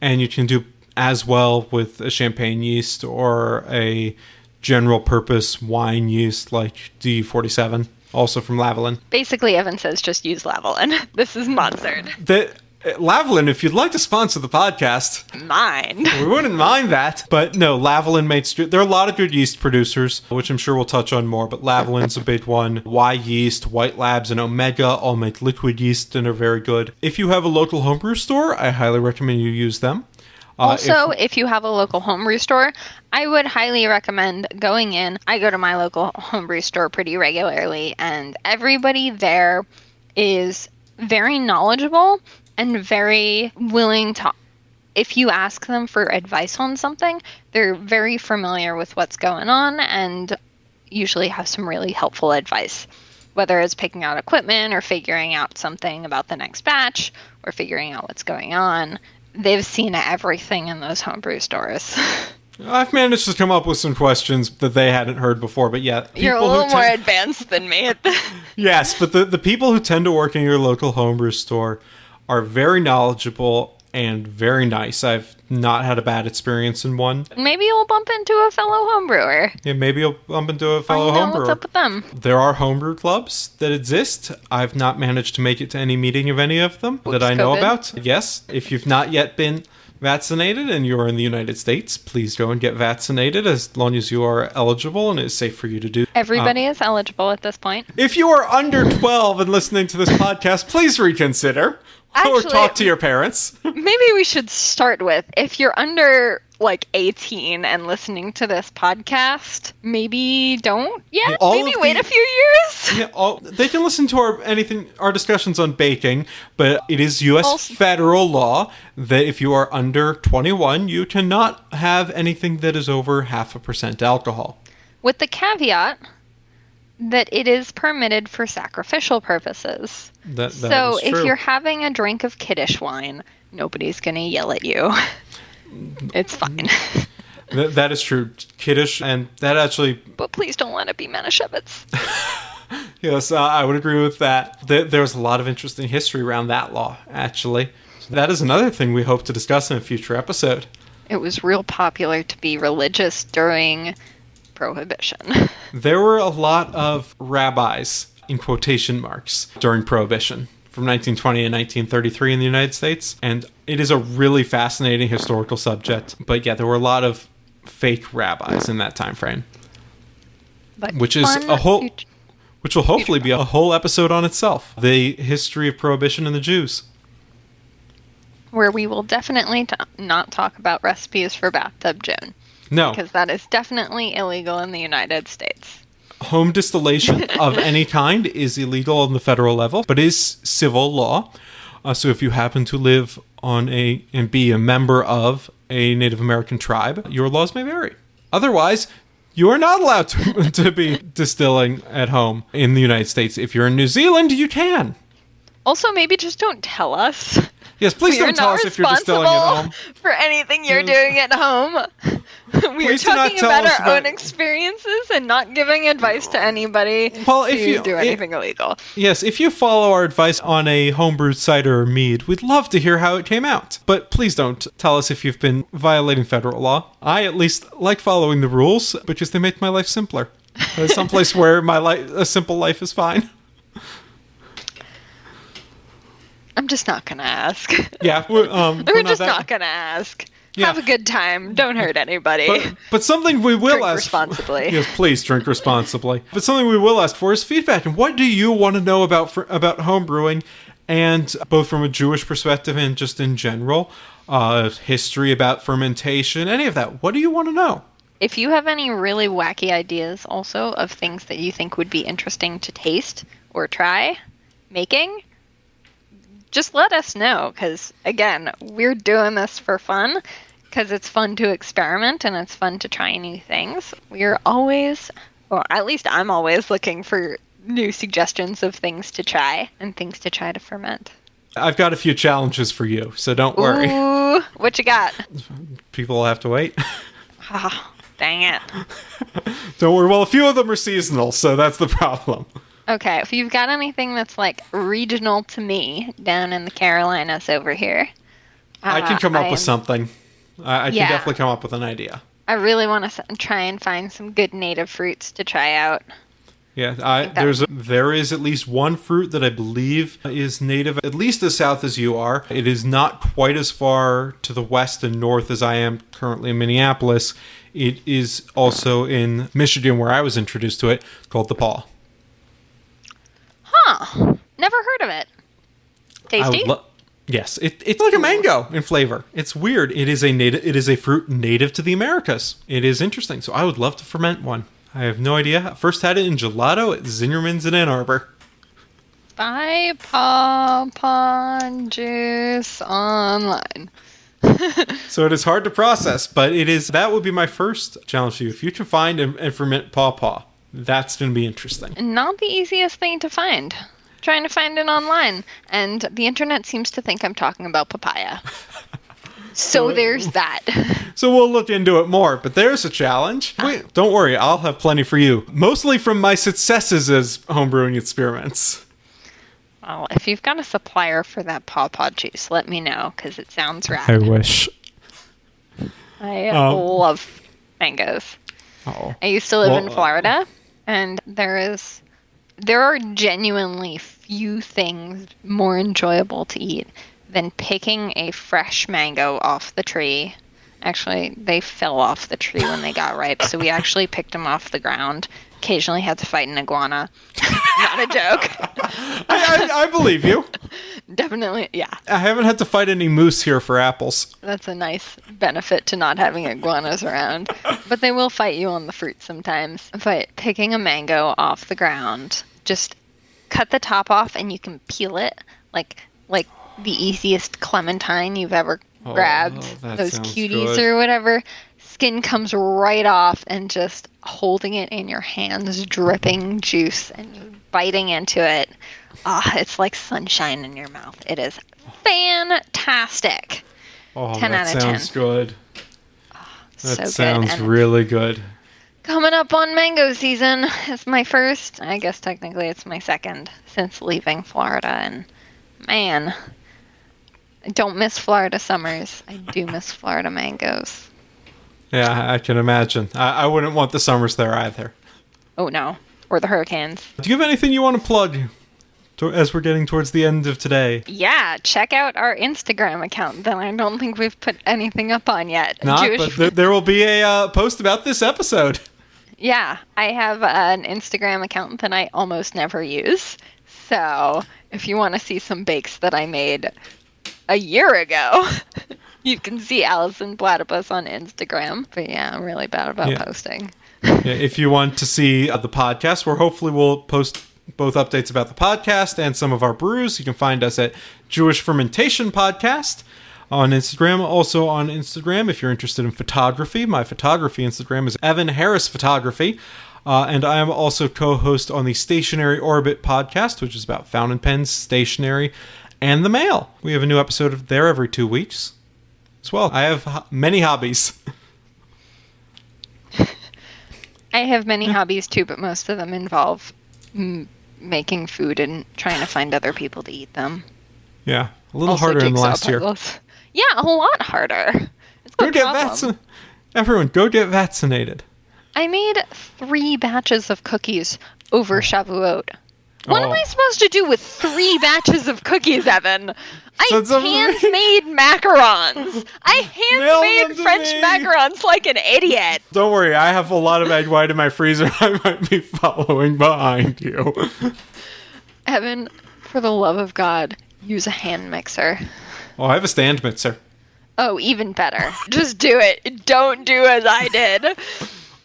[0.00, 0.64] and you can do
[0.96, 4.16] as well with a champagne yeast or a
[4.60, 8.98] general purpose wine yeast like D47, also from Lalvin.
[9.10, 10.92] Basically, Evan says just use Lalvin.
[11.14, 12.10] This is sponsored.
[12.24, 12.52] The, uh,
[12.84, 15.98] Lalvin, if you'd like to sponsor the podcast, Mine.
[16.20, 17.24] we wouldn't mind that.
[17.28, 20.74] But no, Lalvin makes there are a lot of good yeast producers, which I'm sure
[20.74, 21.46] we'll touch on more.
[21.46, 22.80] But Lalvin's a big one.
[22.80, 26.94] Wyeast, White Labs, and Omega all make liquid yeast and are very good.
[27.02, 30.04] If you have a local homebrew store, I highly recommend you use them.
[30.58, 32.72] Uh, if- Also, if, you have a local homebrew store,
[33.12, 35.18] I would highly recommend going in.
[35.26, 39.64] I go to my local homebrew store pretty regularly, and everybody there
[40.16, 42.20] is very knowledgeable
[42.60, 44.32] and very willing to.
[44.94, 49.80] If you ask them for advice on something, they're very familiar with what's going on
[49.80, 50.36] and
[50.90, 52.86] usually have some really helpful advice.
[53.32, 57.12] Whether it's picking out equipment or figuring out something about the next batch
[57.44, 58.98] or figuring out what's going on,
[59.34, 61.98] they've seen everything in those homebrew stores.
[62.62, 66.08] I've managed to come up with some questions that they hadn't heard before, but yeah,
[66.14, 67.92] You're a people who little more advanced than me.
[68.56, 71.80] Yes, but the, the people who tend to work in your local homebrew store
[72.30, 75.02] are very knowledgeable and very nice.
[75.02, 77.26] I've not had a bad experience in one.
[77.36, 79.52] Maybe you'll bump into a fellow homebrewer.
[79.64, 81.50] Yeah, maybe you'll bump into a fellow know what's homebrewer.
[81.50, 82.04] up with them.
[82.14, 84.30] There are homebrew clubs that exist.
[84.48, 87.34] I've not managed to make it to any meeting of any of them that I
[87.34, 87.58] know COVID.
[87.58, 88.04] about.
[88.06, 89.64] Yes, if you've not yet been
[90.00, 94.10] vaccinated and you're in the United States, please go and get vaccinated as long as
[94.10, 96.02] you are eligible and it's safe for you to do.
[96.04, 97.86] Uh, Everybody is eligible at this point.
[97.96, 101.78] If you are under 12 and listening to this podcast, please reconsider
[102.26, 103.56] or talk to your parents.
[103.64, 109.72] Maybe we should start with if you're under like 18 and listening to this podcast,
[109.82, 111.38] maybe don't yet.
[111.40, 112.46] All maybe wait the- a few years.
[112.98, 117.22] Yeah, all, they can listen to our anything our discussions on baking, but it is
[117.22, 117.46] U.S.
[117.46, 122.88] Also- federal law that if you are under 21, you cannot have anything that is
[122.88, 124.58] over half a percent alcohol.
[125.02, 125.98] With the caveat
[127.00, 130.12] that it is permitted for sacrificial purposes.
[130.24, 134.52] That, that so if you're having a drink of kiddush wine, nobody's going to yell
[134.52, 134.92] at you.
[136.14, 136.68] it's fine.
[137.52, 141.84] That- that is true, kiddush, and that actually but please don't let it be Manischewitz.
[143.00, 144.64] Yes, uh, I would agree with that.
[144.68, 147.70] There, there's a lot of interesting history around that law, actually.
[148.08, 150.66] That is another thing we hope to discuss in a future episode.
[151.08, 153.96] It was real popular to be religious during
[154.64, 155.16] Prohibition.
[155.72, 162.34] There were a lot of rabbis, in quotation marks, during Prohibition from 1920 and 1933
[162.34, 163.16] in the United States.
[163.22, 166.16] And it is a really fascinating historical subject.
[166.26, 167.26] But yeah, there were a lot of
[167.64, 169.44] fake rabbis in that time frame,
[170.76, 172.04] But Which is a whole- fut-
[172.60, 174.74] which will hopefully be a whole episode on itself.
[174.78, 176.82] The history of Prohibition and the Jews.
[178.50, 182.34] where we will definitely t- not talk about recipes for bathtub gin
[182.70, 185.80] No, because that is definitely illegal in the United States.
[186.22, 191.32] home distillation of any kind is illegal on the federal level, but is civil law.
[191.84, 195.94] Uh, so if you happen to live on a and be a member of a
[195.94, 197.94] Native American tribe, your laws may vary.
[198.32, 198.86] Otherwise,
[199.34, 203.38] you are not allowed to, to be distilling at home in the United States.
[203.38, 204.94] If you're in New Zealand, you can.
[205.66, 207.38] Also, maybe just don't tell us.
[207.78, 209.70] Yes, please we don't tell us if you're distilling at home.
[209.94, 211.72] for anything you're doing at home.
[212.52, 216.38] we are Please not talking about our about- own experiences and not giving advice to
[216.38, 218.76] anybody Well, if you- do anything illegal.
[218.96, 222.78] Yes, if you follow our advice on a homebrewed cider or mead, we'd love to
[222.78, 223.78] hear how it came out.
[223.86, 226.86] But please don't tell us if you've been violating federal law.
[227.00, 230.28] I at least like following the rules because they make my life simpler.
[230.76, 233.30] There's some place where my life, a simple life is fine.
[236.56, 237.70] I'm just not gonna ask.
[238.02, 240.26] Yeah, we're, um, We're, we're just that- not gonna ask.
[240.56, 240.66] Yeah.
[240.66, 241.54] Have a good time.
[241.54, 242.48] Don't hurt anybody.
[242.48, 244.68] But, but something we will Drink ask responsibly.
[244.72, 246.22] yes, please drink responsibly.
[246.32, 247.86] But something we will ask for is feedback.
[247.86, 250.42] And what do you want to know about for, about home brewing,
[250.88, 253.92] and both from a Jewish perspective and just in general,
[254.28, 257.00] uh, history about fermentation, any of that?
[257.00, 257.84] What do you want to know?
[258.18, 262.00] If you have any really wacky ideas also of things that you think would be
[262.00, 263.24] interesting to taste
[263.54, 264.18] or try
[264.68, 265.22] making,
[266.50, 270.20] just let us know because again, we're doing this for fun
[270.64, 273.92] because it's fun to experiment and it's fun to try new things.
[274.08, 275.10] We're always,
[275.50, 277.36] or at least I'm always looking for
[277.66, 281.12] new suggestions of things to try and things to try to ferment.
[281.56, 283.90] I've got a few challenges for you, so don't worry.
[283.90, 285.12] Ooh, what you got?
[285.92, 286.74] People will have to wait.
[287.52, 288.62] Ah, dang it.
[289.78, 290.08] don't worry.
[290.08, 292.46] Well, a few of them are seasonal, so that's the problem.
[292.90, 297.72] Okay, if you've got anything that's like regional to me down in the Carolinas over
[297.72, 298.08] here,
[298.82, 300.08] I can uh, come up I with am- something.
[300.64, 301.06] I, I Yeah.
[301.06, 302.20] can definitely come up with an idea.
[302.48, 306.02] I really want to try and find some good native fruits to try out.
[306.74, 310.98] Yeah, I, there's a, there is at least one fruit that I believe is native,
[311.04, 312.44] at least as south as you are.
[312.48, 316.50] It is not quite as far to the west and north as I am currently
[316.50, 317.34] in Minneapolis.
[317.72, 321.84] It is also in Michigan, where I was introduced to it, called the paw.
[323.98, 324.34] Huh?
[324.58, 325.26] Never heard of it.
[326.28, 326.58] Tasty.
[326.58, 326.82] would lo-
[327.26, 329.24] yes, it, it's like a mango in flavor.
[329.34, 329.90] It's weird.
[329.92, 330.64] It is a native.
[330.64, 332.56] It is a fruit native to the Americas.
[332.68, 333.40] It is interesting.
[333.40, 334.64] So I would love to ferment one.
[334.94, 335.74] I have no idea.
[335.76, 338.28] First had it in gelato at Zingerman's in Ann Arbor.
[339.36, 343.90] Buy pawpaw juice online.
[345.08, 348.38] So it is hard to process, but it is that would be my first challenge
[348.38, 348.50] to you.
[348.50, 351.94] If you can find and, and ferment pawpaw, that's going to be interesting.
[352.14, 353.74] Not the easiest thing to find.
[354.20, 358.38] Trying to find it online, and the internet seems to think I'm talking about papaya.
[359.52, 360.60] So there's that.
[361.16, 363.54] So we'll look into it more, but there's a challenge.
[363.62, 365.44] Wait, don't worry, I'll have plenty for you.
[365.52, 368.86] Mostly from my successes as homebrewing experiments.
[369.82, 373.50] Well, if you've got a supplier for that pawpaw juice, let me know because it
[373.50, 374.08] sounds rad.
[374.08, 374.68] I wish.
[376.20, 377.42] I Um, love
[377.80, 378.36] mangoes.
[378.86, 379.14] Oh.
[379.20, 380.46] I used to live in Well, uh, Florida,
[380.86, 382.02] and there is
[382.58, 386.86] there are genuinely few things more enjoyable to eat
[387.30, 390.34] than picking a fresh mango off the tree.
[390.82, 394.46] Actually, they fell off the tree when they got ripe, so we actually picked them
[394.46, 395.28] off the ground.
[395.58, 397.10] Occasionally had to fight an iguana.
[397.78, 398.50] Not a joke.
[399.28, 400.44] I, I, I believe you.
[401.14, 401.90] Definitely, yeah.
[402.08, 404.34] I haven't had to fight any moose here for apples.
[404.42, 407.48] That's a nice benefit to not having iguanas around.
[407.88, 409.90] But they will fight you on the fruit sometimes.
[410.04, 412.94] But picking a mango off the ground, just
[413.48, 415.40] cut the top off and you can peel it
[415.74, 415.96] like
[416.28, 416.46] like
[416.84, 419.62] the easiest clementine you've ever Oh, grabbed.
[419.80, 420.78] that Those cuties good.
[420.84, 421.42] or whatever.
[421.78, 428.08] Skin comes right off and just holding it in your hands, dripping juice and biting
[428.08, 428.70] into it.
[429.24, 431.18] Ah, it's like sunshine in your mouth.
[431.26, 431.58] It is
[432.04, 433.64] fantastic.
[434.16, 435.22] Oh, 10 that out of sounds 10.
[435.22, 435.54] good.
[436.82, 437.60] That so sounds good.
[437.60, 438.40] Really good.
[439.02, 440.66] coming up on mango season.
[440.86, 441.80] It's my first.
[441.82, 444.88] I guess technically it's my second since leaving Florida.
[444.88, 445.24] And
[445.86, 446.34] man,
[447.64, 449.22] I don't miss Florida summers.
[449.28, 451.08] I do miss Florida mangoes.
[451.92, 453.08] Yeah, I can imagine.
[453.14, 454.94] I, I wouldn't want the summers there either.
[455.58, 455.96] Oh no,
[456.30, 457.06] or the hurricanes.
[457.20, 458.36] Do you have anything you want to plug
[459.18, 461.02] to, as we're getting towards the end of today?
[461.06, 465.48] Yeah, check out our Instagram account that I don't think we've put anything up on
[465.50, 465.84] yet.
[465.84, 468.80] Not, Jewish but there, there will be a uh, post about this episode.
[469.42, 473.38] Yeah, I have an Instagram account that I almost never use.
[473.88, 476.70] So if you want to see some bakes that I made
[477.48, 478.46] a year ago,
[479.22, 481.86] you can see Allison Platypus on Instagram.
[481.94, 483.24] But yeah, I'm really bad about Yeah.
[483.24, 483.70] posting.
[484.24, 487.44] If you want to see uh, the podcast, where hopefully we'll post
[487.76, 490.94] both updates about the podcast and some of our brews, you can find us at
[491.28, 493.02] Jewish Fermentation Podcast
[493.50, 494.20] on Instagram.
[494.20, 499.58] Also on Instagram, if you're interested in photography, my photography Instagram is Evan Harris Photography.
[500.06, 504.38] Uh, and I am also co-host on the Stationary Orbit podcast, which is about fountain
[504.38, 505.52] pens, stationery,
[506.00, 506.70] and the mail.
[506.82, 508.72] We have a new episode of there every two weeks
[509.42, 509.70] as well.
[509.72, 511.18] I have many hobbies.
[514.32, 516.72] I have many hobbies too, but most of them involve
[517.16, 517.46] mm,
[517.80, 520.64] making food and trying to find other people to eat them.
[521.24, 522.80] yeah, a little Also harder than last year.
[523.52, 524.88] Yeah, a lot harder.
[525.24, 526.20] It's Go get vaccinated.
[526.74, 528.22] Everyone, go get vaccinated.
[528.76, 531.18] I made three batches of cookies
[531.52, 532.48] over Shavuot.
[533.06, 533.32] What am Oh.
[533.32, 536.34] I supposed to do with three batches of cookies, Evan?
[536.78, 539.26] I hand-made macarons.
[539.42, 539.54] I
[540.52, 541.00] hand-made French me.
[541.02, 542.62] macarons like an idiot.
[542.72, 544.90] Don't worry, I have a lot of egg white in my freezer.
[545.00, 547.32] I might be following behind you.
[548.66, 549.08] Evan,
[549.42, 551.98] for the love of God, use a hand mixer.
[552.58, 553.56] Oh, I have a stand mixer.
[554.18, 555.12] Oh, even better.
[555.30, 556.26] Just do it.
[556.26, 557.78] Don't do as I did.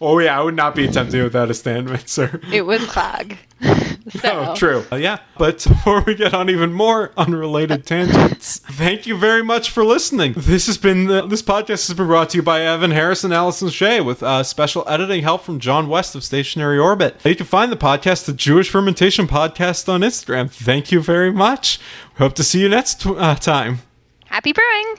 [0.02, 2.42] Oh yeah, I would not be attempting without a stand mixer.
[2.52, 3.34] It was clog.
[4.22, 4.84] So, Oh, true.
[4.92, 9.72] Uh, yeah, but before we get on even more unrelated tangents, thank you very much
[9.72, 10.34] for listening.
[10.38, 13.34] This has been the, this podcast has been brought to you by Evan Harris and
[13.34, 17.20] Allison Shea with uh, special editing help from John West of Stationary Orbit.
[17.26, 20.52] You can find the podcast, the Jewish Fermentation Podcast, on Instagram.
[20.52, 21.80] Thank you very much.
[22.14, 23.80] We hope to see you next uh, time.
[24.26, 24.98] Happy brewing!